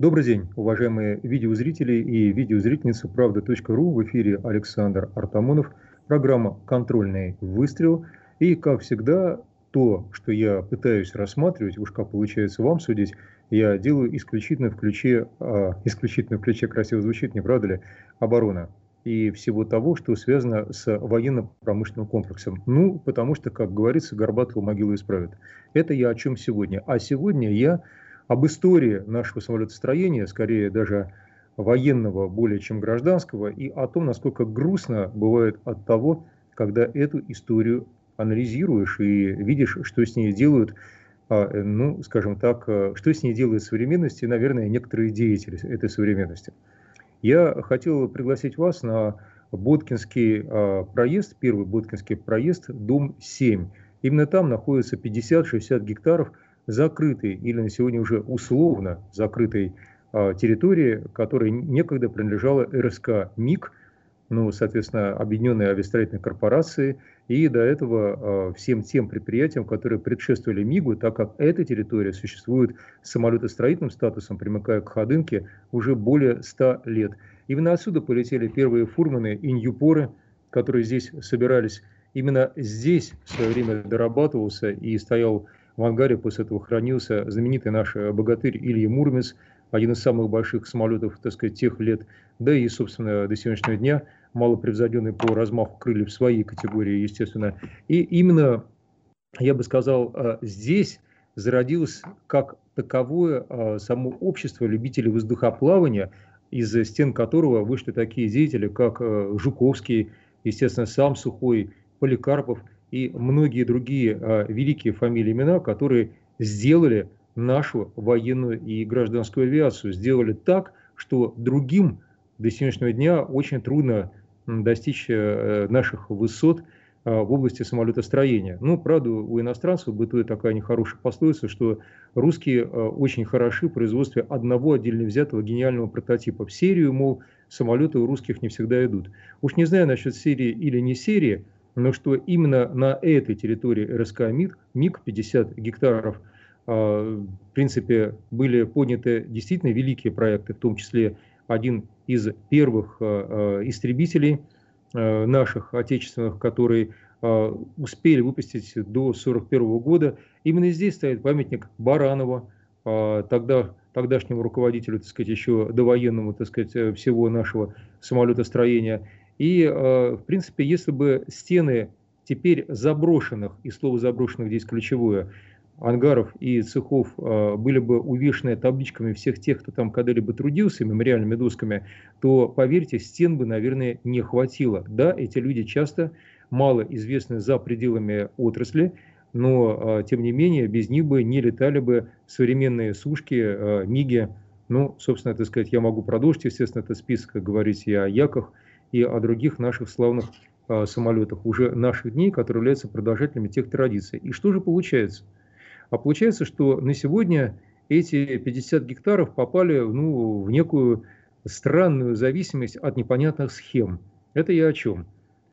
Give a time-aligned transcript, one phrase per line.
[0.00, 3.90] Добрый день, уважаемые видеозрители и видеозрительницы «Правда.ру».
[3.92, 5.70] В эфире Александр Артамонов,
[6.06, 8.06] программа «Контрольный выстрел».
[8.38, 9.42] И, как всегда,
[9.72, 13.12] то, что я пытаюсь рассматривать, уж как получается вам судить,
[13.50, 17.80] я делаю исключительно в ключе, а, исключительно в ключе красиво звучит, не правда ли,
[18.20, 18.70] оборона
[19.04, 22.62] и всего того, что связано с военно-промышленным комплексом.
[22.64, 25.32] Ну, потому что, как говорится, Горбатова могилу исправит.
[25.74, 26.82] Это я о чем сегодня.
[26.86, 27.82] А сегодня я
[28.30, 31.12] об истории нашего самолетостроения, скорее даже
[31.56, 37.88] военного, более чем гражданского, и о том, насколько грустно бывает от того, когда эту историю
[38.16, 40.76] анализируешь и видишь, что с ней делают,
[41.28, 46.52] а, ну, скажем так, а, что с ней делают современности, наверное, некоторые деятели этой современности.
[47.22, 49.16] Я хотел пригласить вас на
[49.50, 53.70] Боткинский а, проезд, первый Боткинский проезд, дом 7.
[54.02, 56.30] Именно там находится 50-60 гектаров
[56.70, 59.72] закрытой или на сегодня уже условно закрытой
[60.12, 63.72] а, территории, которая некогда принадлежала РСК МИГ,
[64.28, 70.96] ну, соответственно, Объединенной авиастроительной корпорации, и до этого э, всем тем предприятиям, которые предшествовали МИГу,
[70.96, 77.12] так как эта территория существует с самолетостроительным статусом, примыкая к Ходынке, уже более 100 лет.
[77.48, 80.10] Именно отсюда полетели первые фурманы и ньюпоры,
[80.50, 81.82] которые здесь собирались.
[82.14, 85.46] Именно здесь в свое время дорабатывался и стоял
[85.80, 89.34] в ангаре, после этого хранился знаменитый наш богатырь Илья Мурмец,
[89.70, 92.06] один из самых больших самолетов, так сказать, тех лет,
[92.38, 94.02] да и, собственно, до сегодняшнего дня–
[94.34, 97.54] малопревзойденный по размаху крыльев в своей категории, естественно.
[97.88, 98.64] И именно,
[99.38, 101.00] я бы сказал, а, здесь
[101.34, 106.10] зародилось как таковое а, само общество любителей воздухоплавания,
[106.50, 109.00] из стен которого вышли такие деятели, как
[109.38, 110.10] Жуковский,
[110.42, 111.70] естественно, сам Сухой,
[112.00, 112.58] Поликарпов
[112.90, 120.72] и многие другие великие фамилии имена, которые сделали нашу военную и гражданскую авиацию, сделали так,
[120.94, 122.00] что другим
[122.38, 124.10] до сегодняшнего дня очень трудно
[124.46, 126.62] достичь э, наших высот
[127.04, 128.58] э, в области самолетостроения.
[128.60, 131.78] Ну, правда, у иностранцев бытует такая нехорошая пословица, что
[132.14, 136.46] русские э, очень хороши в производстве одного отдельно взятого гениального прототипа.
[136.46, 139.10] В серию, мол, самолеты у русских не всегда идут.
[139.42, 141.44] Уж не знаю насчет серии или не серии,
[141.80, 146.20] но что именно на этой территории РСК МИГ, МИГ 50 гектаров,
[146.66, 151.16] в принципе, были подняты действительно великие проекты, в том числе
[151.48, 154.40] один из первых э, э, истребителей
[154.92, 156.88] наших отечественных, которые
[157.20, 160.18] успели выпустить до 1941 года.
[160.42, 162.50] Именно здесь стоит памятник Баранова,
[162.82, 169.06] тогда, тогдашнему руководителю, так сказать, еще довоенному, так сказать, всего нашего самолетостроения.
[169.40, 171.88] И, в принципе, если бы стены
[172.24, 175.32] теперь заброшенных, и слово заброшенных здесь ключевое,
[175.80, 181.34] ангаров и цехов а, были бы увешаны табличками всех тех, кто там когда-либо трудился, мемориальными
[181.34, 181.86] досками,
[182.20, 184.84] то, поверьте, стен бы, наверное, не хватило.
[184.88, 186.12] Да, эти люди часто
[186.50, 188.92] мало известны за пределами отрасли,
[189.32, 194.28] но, а, тем не менее, без них бы не летали бы современные сушки, миги.
[194.68, 198.52] Ну, собственно, так сказать, я могу продолжить, естественно, этот список, говорить и о Яках,
[198.92, 200.26] и о других наших славных
[200.84, 204.20] самолетах уже наших дней, которые являются продолжателями тех традиций.
[204.22, 205.24] И что же получается?
[205.90, 211.04] А получается, что на сегодня эти 50 гектаров попали ну, в некую
[211.44, 213.98] странную зависимость от непонятных схем.
[214.34, 215.06] Это я о чем?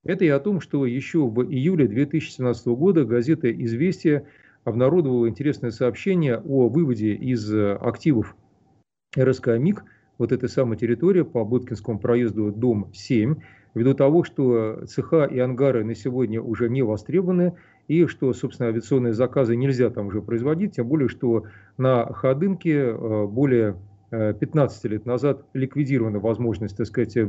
[0.04, 4.26] Это я о том, что еще в июле 2017 года газета «Известия»
[4.64, 8.36] обнародовала интересное сообщение о выводе из активов
[9.18, 9.84] РСК МИГ
[10.18, 13.36] вот этой самой территории по Буткинскому проезду дом 7,
[13.76, 17.54] ввиду того, что цеха и ангары на сегодня уже не востребованы,
[17.88, 21.46] и что, собственно, авиационные заказы нельзя там уже производить, тем более, что
[21.78, 23.78] на Ходынке э, более
[24.10, 27.24] 15 э, лет назад ликвидирована возможность, так сказать, э,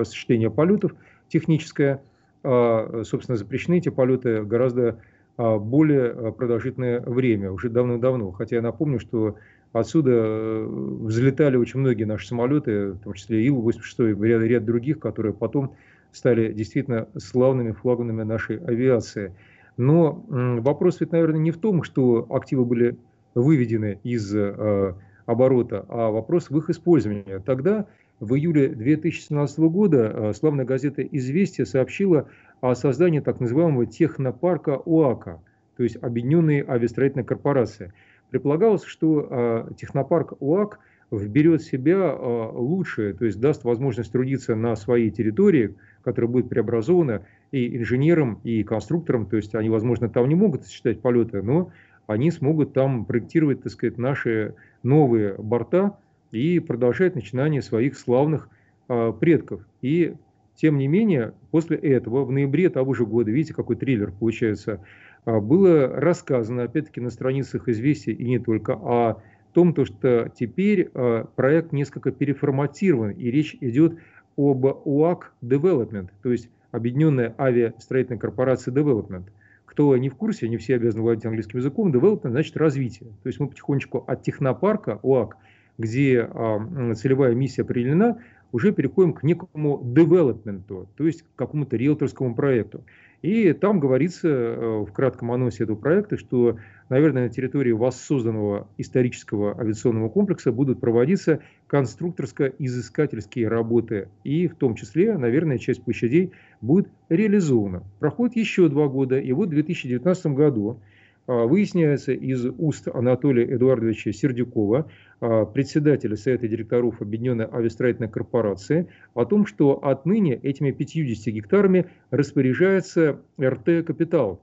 [0.00, 0.94] осуществления полетов
[1.28, 2.02] техническая,
[2.44, 4.98] а, собственно, запрещены эти полеты гораздо
[5.36, 8.32] а, более продолжительное время, уже давно-давно.
[8.32, 9.36] Хотя я напомню, что
[9.72, 15.32] отсюда взлетали очень многие наши самолеты, в том числе Ил-86 и ряд, ряд других, которые
[15.32, 15.74] потом
[16.12, 19.34] стали действительно славными флагманами нашей авиации.
[19.76, 22.96] Но вопрос ведь, наверное, не в том, что активы были
[23.34, 24.94] выведены из э,
[25.26, 27.40] оборота, а вопрос в их использовании.
[27.44, 27.86] Тогда,
[28.20, 32.28] в июле 2017 года, э, славная газета «Известия» сообщила
[32.60, 35.40] о создании так называемого технопарка ОАКа,
[35.76, 37.92] то есть Объединенной авиастроительной корпорации.
[38.32, 40.80] Предполагалось, что э, технопарк ОАК
[41.12, 47.26] вберет в себя лучшее, то есть даст возможность трудиться на своей территории, которая будет преобразована
[47.52, 51.70] и инженерам, и конструкторам, то есть они, возможно, там не могут осуществлять полеты, но
[52.06, 55.98] они смогут там проектировать, так сказать, наши новые борта,
[56.32, 58.48] и продолжает начинание своих славных
[58.88, 59.64] а, предков.
[59.82, 60.14] И
[60.56, 64.84] тем не менее, после этого, в ноябре того же года, видите, какой триллер получается, а,
[65.24, 69.22] было рассказано, опять-таки, на страницах «Известий» и не только, о
[69.52, 73.98] том, то, что теперь а, проект несколько переформатирован, и речь идет
[74.36, 79.24] об УАК Development, то есть Объединенная авиастроительная корпорация Development.
[79.66, 83.10] Кто не в курсе, не все обязаны владеть английским языком, Development значит развитие.
[83.22, 85.36] То есть мы потихонечку от технопарка УАК,
[85.76, 88.18] где а, целевая миссия определена,
[88.52, 92.84] уже переходим к некому девелопменту, то есть к какому-то риэлторскому проекту.
[93.22, 96.58] И там говорится э, в кратком анонсе этого проекта, что,
[96.88, 101.38] наверное, на территории воссозданного исторического авиационного комплекса будут проводиться
[101.68, 104.08] конструкторско-изыскательские работы.
[104.24, 107.84] И в том числе, наверное, часть площадей будет реализована.
[108.00, 110.80] Проходит еще два года, и вот в 2019 году
[111.26, 114.90] выясняется из уст Анатолия Эдуардовича Сердюкова,
[115.20, 123.20] а, председателя Совета директоров Объединенной авиастроительной корпорации, о том, что отныне этими 50 гектарами распоряжается
[123.40, 124.40] РТ «Капитал».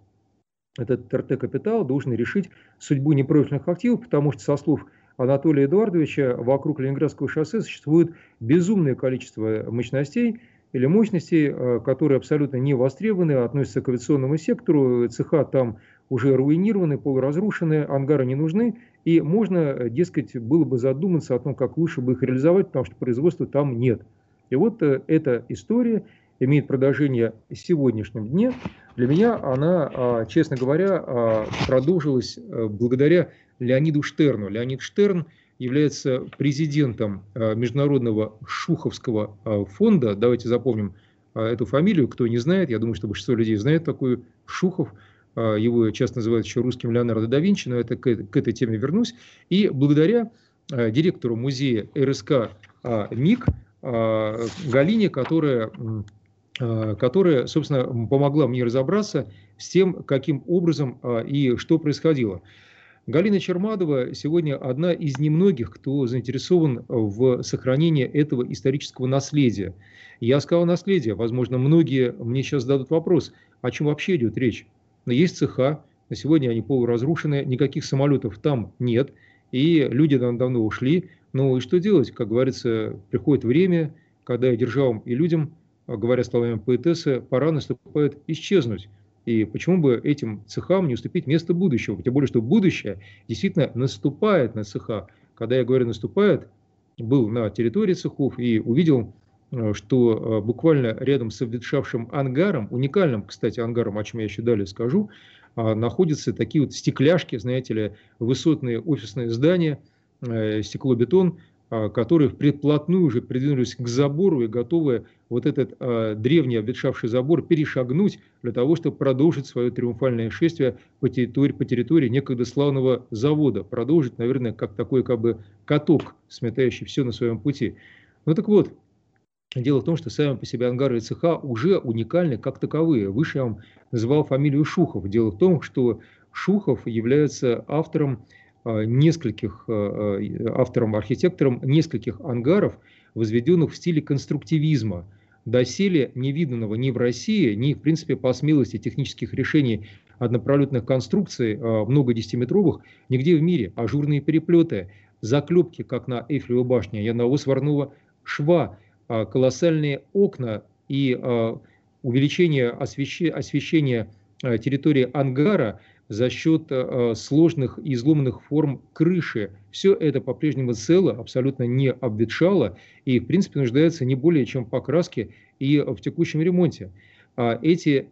[0.77, 4.85] Этот РТ «Капитал» должен решить судьбу непрофильных активов, потому что, со слов
[5.17, 10.39] Анатолия Эдуардовича, вокруг Ленинградского шоссе существует безумное количество мощностей,
[10.71, 15.79] или мощностей, а, которые абсолютно не востребованы, относятся к авиационному сектору, цеха там
[16.09, 18.75] уже руинированы, полуразрушены, ангары не нужны,
[19.05, 22.95] и можно, дескать, было бы задуматься о том, как лучше бы их реализовать, потому что
[22.95, 24.01] производства там нет.
[24.49, 26.03] И вот э, эта история
[26.39, 28.53] имеет продолжение в сегодняшнем дне.
[28.95, 33.29] Для меня она, а, честно говоря, а, продолжилась э, благодаря
[33.59, 34.49] Леониду Штерну.
[34.49, 35.27] Леонид Штерн
[35.59, 39.35] является президентом э, Международного Шуховского
[39.77, 40.15] фонда.
[40.15, 40.93] Давайте запомним
[41.35, 42.07] эту фамилию.
[42.07, 44.91] Кто не знает, я думаю, что большинство людей знает такую Шухов–
[45.35, 49.13] его часто называют еще русским Леонардо да Винчи, но это к, к этой теме вернусь.
[49.49, 50.31] И благодаря
[50.71, 52.51] а, директору музея РСК
[52.83, 53.45] а, МИК
[53.81, 55.71] Галине, которая,
[56.57, 62.41] которая, собственно, помогла мне разобраться с тем, каким образом и что происходило.
[63.07, 69.73] Галина Чермадова сегодня одна из немногих, кто заинтересован в сохранении этого исторического наследия.
[70.19, 74.67] Я сказал наследие, возможно, многие мне сейчас зададут вопрос, о чем вообще идет речь
[75.05, 79.13] но есть цеха, на сегодня они полуразрушены, никаких самолетов там нет,
[79.51, 81.09] и люди там давно ушли.
[81.33, 82.11] Ну и что делать?
[82.11, 83.93] Как говорится, приходит время,
[84.23, 85.53] когда и державам, и людям,
[85.87, 88.89] а, говоря словами поэтессы, пора наступает исчезнуть.
[89.25, 92.01] И почему бы этим цехам не уступить место будущего?
[92.01, 95.07] Тем более, что будущее действительно наступает на цеха.
[95.35, 96.47] Когда я говорю «наступает»,
[96.97, 99.13] был на территории цехов и увидел
[99.73, 104.67] что э, буквально рядом с обветшавшим ангаром, уникальным, кстати, ангаром, о чем я еще далее
[104.67, 105.09] скажу,
[105.55, 109.79] а, находятся такие вот стекляшки, знаете ли, высотные офисные здания,
[110.21, 111.39] э, стеклобетон,
[111.71, 115.77] а, которые вплотную уже придвинулись к забору и готовы вот этот
[116.19, 122.09] древний обветшавший забор перешагнуть для того, чтобы продолжить свое триумфальное шествие по территории, по территории
[122.09, 123.63] некогда славного завода.
[123.63, 127.75] Продолжить, наверное, как такой как бы каток, сметающий все на своем пути.
[128.25, 128.71] Ну так вот,
[129.55, 133.09] Дело в том, что сами по себе ангары и цеха уже уникальны как таковые.
[133.09, 133.57] Выше я вам
[133.91, 135.09] называл фамилию Шухов.
[135.09, 136.01] Дело в том, что
[136.31, 138.23] Шухов является автором
[138.63, 142.77] а, нескольких, а, а, автором, архитектором нескольких ангаров,
[143.15, 145.07] возведенных в стиле конструктивизма.
[145.45, 149.87] Доселе невиданного ни в России, ни, в принципе, по смелости технических решений
[150.19, 153.73] однопролетных конструкций, много десятиметровых, нигде в мире.
[153.75, 154.91] Ажурные переплеты,
[155.21, 158.77] заклепки, как на Эйфелевой башне, я на сварного шва–
[159.09, 161.59] колоссальные окна и а,
[162.03, 164.07] увеличение освещения
[164.43, 166.71] а, территории ангара за счет
[167.13, 169.51] сложных и изломанных форм крыши.
[169.69, 174.81] Все это по-прежнему цело, абсолютно не обветшало и, в принципе, нуждается не более чем по
[174.81, 176.89] краске и в текущем ремонте.
[177.37, 178.07] Эти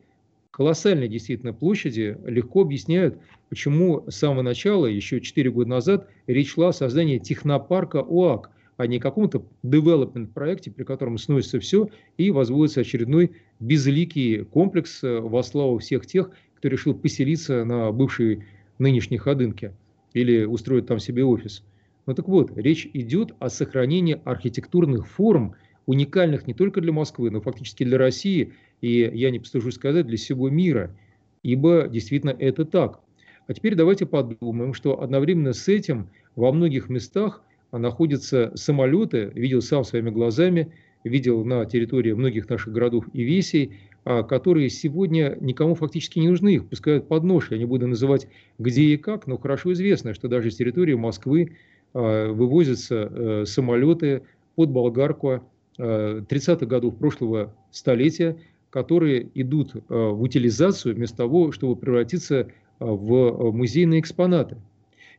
[0.51, 3.18] колоссальные действительно площади легко объясняют,
[3.50, 8.86] почему с самого начала, еще 4 года назад, речь шла о создании технопарка ОАК– а
[8.88, 15.43] не каком-то development проекте, при котором сносится все и возводится очередной безликий комплекс э, во
[15.43, 18.46] славу всех тех, кто решил поселиться на бывшей
[18.77, 19.74] нынешней Ходынке
[20.13, 21.63] или устроить там себе офис.
[22.05, 25.55] Ну так вот, речь идет о сохранении архитектурных форм,
[25.88, 30.17] уникальных не только для Москвы, но фактически для России, и я не постыжусь сказать, для
[30.17, 30.96] всего мира,
[31.43, 33.00] ибо действительно это так.
[33.48, 37.41] А теперь давайте подумаем, что одновременно с этим во многих местах
[37.72, 40.72] находятся самолеты, видел сам своими глазами,
[41.04, 46.56] видел на территории многих наших городов и весей, а, которые сегодня никому фактически не нужны,
[46.56, 47.52] их пускают под нож.
[47.52, 51.58] Я не буду называть где и как, но хорошо известно, что даже с территории Москвы
[51.94, 54.22] вывозятся самолеты
[54.56, 55.42] под болгарку
[55.78, 58.38] 30-х годов прошлого столетия,
[58.70, 64.58] которые идут в утилизацию вместо того, чтобы превратиться в музейные экспонаты.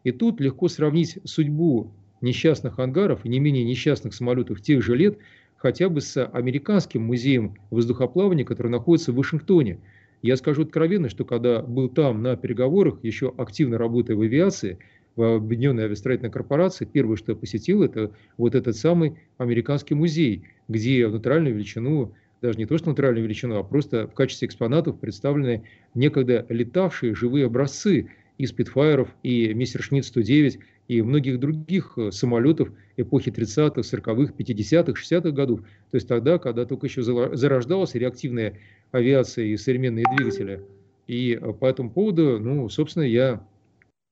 [0.04, 5.18] И тут легко сравнить судьбу несчастных ангаров и не менее несчастных самолетов тех же лет
[5.56, 9.80] хотя бы с американским музеем воздухоплавания, который находится в Вашингтоне.
[10.22, 14.78] Я скажу откровенно, что когда был там на переговорах, еще активно работая в авиации,
[15.16, 21.08] в Объединенной авиастроительной корпорации, первое, что я посетил, это вот этот самый американский музей, где
[21.08, 25.64] в натуральную величину, даже не то что натуральную величину, а просто в качестве экспонатов представлены
[25.94, 28.08] некогда летавшие живые образцы
[28.38, 35.60] и спидфайеров, и Мессершмитт-109, и многих других э, самолетов эпохи 30-х, 40-х, 50-х, 60-х годов.
[35.90, 38.58] То есть тогда, когда только еще зарождалась реактивная
[38.90, 40.62] авиация и современные двигатели.
[41.06, 43.44] И э, по этому поводу, ну, собственно, я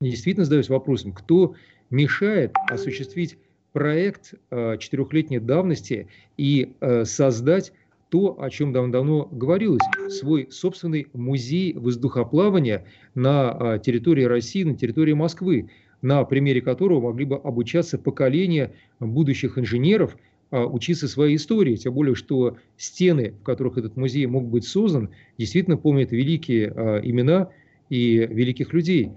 [0.00, 1.54] действительно задаюсь вопросом, кто
[1.88, 3.38] мешает осуществить
[3.73, 6.73] проект э, четырехлетней давности и
[7.04, 7.73] создать
[8.16, 15.12] то, о чем давно-давно говорилось, свой собственный музей воздухоплавания на а, территории России, на территории
[15.12, 15.68] Москвы,
[16.00, 20.16] на примере которого могли бы обучаться поколения будущих инженеров,
[20.50, 21.76] а, учиться своей истории.
[21.76, 27.00] Тем более, что стены, в которых этот музей мог быть создан, действительно помнят великие а,
[27.00, 27.50] имена
[27.90, 29.11] и великих людей.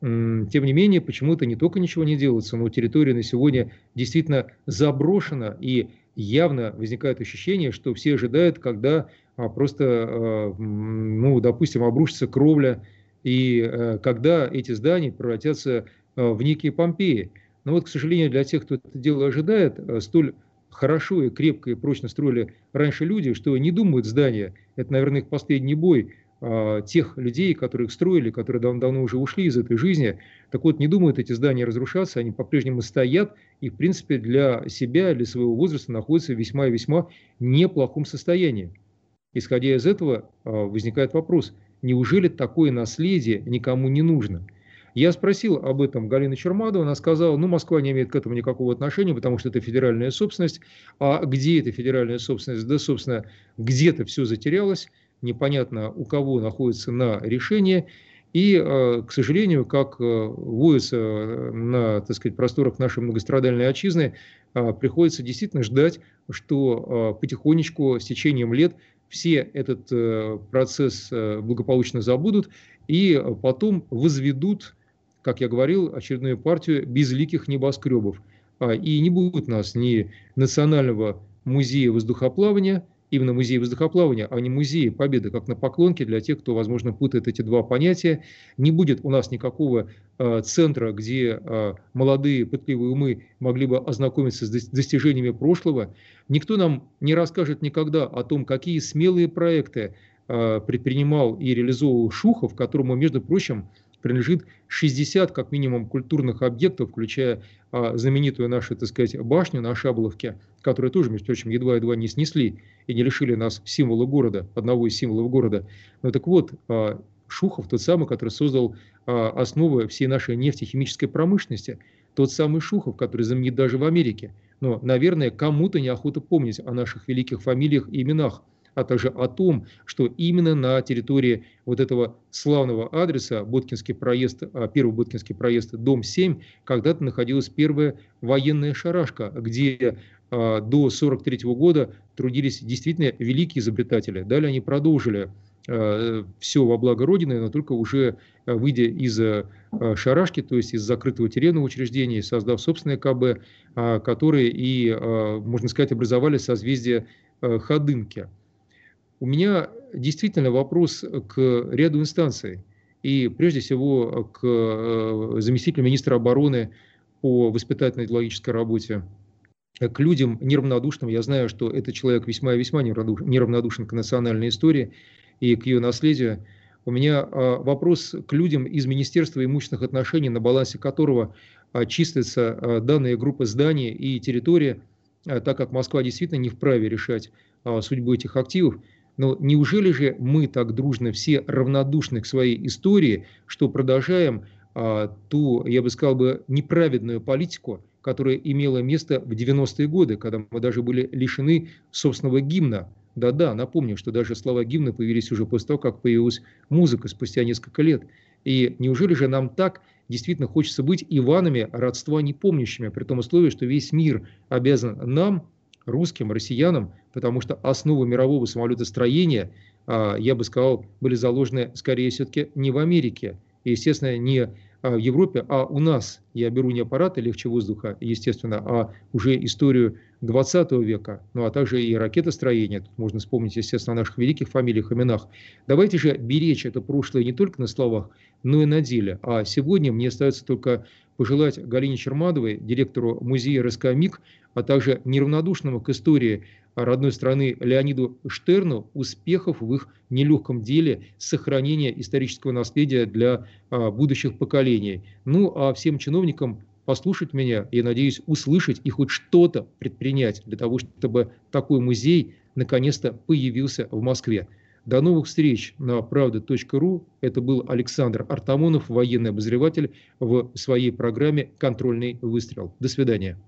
[0.00, 5.56] Тем не менее, почему-то не только ничего не делается, но территория на сегодня действительно заброшена
[5.60, 12.82] и явно возникает ощущение, что все ожидают, когда а, просто, а, ну, допустим, обрушится кровля,
[13.22, 17.32] и а, когда эти здания превратятся в некие Помпеи.
[17.64, 20.34] Но вот, к сожалению, для тех, кто это дело ожидает, столь
[20.70, 25.28] хорошо и крепко и прочно строили раньше люди, что не думают здания, это, наверное, их
[25.28, 26.14] последний бой,
[26.46, 30.18] а, тех людей, которые их строили, которые давно-давно уже ушли из этой жизни.
[30.50, 35.14] Так вот, не думают эти здания разрушаться, они по-прежнему стоят и, в принципе, для себя,
[35.14, 37.08] для своего возраста находятся в весьма и весьма
[37.40, 38.78] неплохом состоянии.
[39.32, 44.46] Исходя из этого, а, возникает вопрос, неужели такое наследие никому не нужно?
[44.92, 48.74] Я спросил об этом Галину Чермаду, она сказала, ну, Москва не имеет к этому никакого
[48.74, 50.60] отношения, потому что это федеральная собственность.
[51.00, 52.66] А где эта федеральная собственность?
[52.66, 53.24] Да, собственно,
[53.56, 54.90] где-то все затерялось
[55.24, 57.86] непонятно у кого находится на решение.
[58.32, 64.14] И, э, к сожалению, как э, водится э, на так сказать, просторах нашей многострадальной отчизны,
[64.80, 65.98] приходится действительно ждать,
[66.30, 68.76] что потихонечку с течением лет
[69.08, 69.90] все этот
[70.52, 72.50] процесс благополучно забудут
[72.86, 74.76] и потом возведут,
[75.22, 78.22] как я говорил, очередную партию безликих небоскребов.
[78.80, 84.90] И не будет у нас ни национального музея воздухоплавания– именно музей воздухоплавания, а не музей
[84.90, 88.22] Победы, как на поклонке для тех, кто, возможно, путает эти два понятия.
[88.56, 94.46] Не будет у нас никакого э, центра, где э, молодые пытливые умы могли бы ознакомиться
[94.46, 95.94] с достижениями прошлого.
[96.28, 99.94] Никто нам не расскажет никогда о том, какие смелые проекты
[100.28, 103.68] э, предпринимал и реализовывал Шухов, которому, между прочим,
[104.04, 107.42] принадлежит 60 как минимум культурных объектов, включая
[107.72, 112.62] а, знаменитую нашу, так сказать, башню на Шабловке, которую тоже, между прочим, едва-едва не снесли
[112.86, 115.66] и не лишили нас символа города, одного из символов города.
[116.02, 121.78] Но так вот, а, Шухов, тот самый, который создал а, основы всей нашей нефтехимической промышленности,
[122.14, 124.34] тот самый Шухов, который знаменит даже в Америке.
[124.60, 128.42] Но, наверное, кому-то неохота помнить о наших великих фамилиях и именах–
[128.74, 134.68] а также о том, что именно на территории вот этого славного адреса, Боткинский проезд, а,
[134.68, 139.98] первый Боткинский проезд, дом 7, когда-то находилась первая военная шарашка, где
[140.30, 144.22] а, до 1943 года трудились действительно великие изобретатели.
[144.22, 145.30] Далее они продолжили
[145.68, 148.16] а, все во благо Родины, но только уже
[148.46, 149.18] выйдя из
[149.96, 153.40] шарашки, то есть из закрытого тюремного учреждения, создав собственное КБ,
[154.04, 157.06] которые и, можно сказать, образовали созвездие
[157.40, 158.28] Ходынки.
[159.24, 161.40] У меня действительно вопрос к
[161.72, 162.62] ряду инстанций.
[163.02, 166.72] И прежде всего к э, заместителю министра обороны
[167.22, 169.02] по воспитательно-идеологической работе,
[169.80, 171.08] к людям неравнодушным.
[171.08, 174.92] Я знаю, что этот человек весьма и весьма неравнодушен к национальной истории
[175.40, 176.44] и к ее наследию.
[176.84, 181.34] У меня э, вопрос к людям из Министерства имущественных отношений, на балансе которого
[181.72, 184.82] э, числятся данные группы зданий и территории,
[185.24, 187.32] так как Москва действительно не вправе решать
[187.80, 188.76] судьбу этих активов.
[189.16, 194.44] Но неужели же мы так дружно все равнодушны к своей истории, что продолжаем
[194.74, 200.44] а, ту, я бы сказал бы, неправедную политику, которая имела место в 90-е годы, когда
[200.50, 202.88] мы даже были лишены собственного гимна.
[203.14, 207.82] Да-да, напомню, что даже слова гимна появились уже после того, как появилась музыка спустя несколько
[207.82, 208.02] лет.
[208.44, 213.66] И неужели же нам так действительно хочется быть Иванами, родства непомнящими, при том условии, что
[213.66, 215.48] весь мир обязан нам,
[215.86, 219.50] русским, россиянам, потому что основы мирового самолетостроения,
[219.86, 224.50] а, я бы сказал, были заложены скорее все-таки не в Америке, и, естественно, не
[224.82, 229.42] а, в Европе, а у нас, я беру не аппараты легче воздуха, естественно, а уже
[229.44, 234.48] историю 20 века, ну а также и ракетостроение, тут можно вспомнить, естественно, о наших великих
[234.48, 235.28] фамилиях, именах.
[235.66, 238.10] Давайте же беречь это прошлое не только на словах,
[238.42, 239.18] но и на деле.
[239.22, 240.86] А сегодня мне остается только
[241.16, 244.20] пожелать Галине Чермадовой, директору музея РСК МИГ,
[244.54, 246.44] а также неравнодушному к истории
[246.74, 254.38] родной страны Леониду Штерну успехов в их нелегком деле сохранения исторического наследия для а, будущих
[254.38, 255.02] поколений.
[255.24, 260.78] Ну а всем чиновникам послушать меня и, надеюсь, услышать и хоть что-то предпринять для того,
[260.78, 264.48] чтобы такой музей наконец-то появился в Москве.
[264.86, 267.06] До новых встреч на правда.ру.
[267.22, 272.74] Это был Александр Артамонов, военный обозреватель в своей программе «Контрольный выстрел».
[272.80, 273.38] До свидания.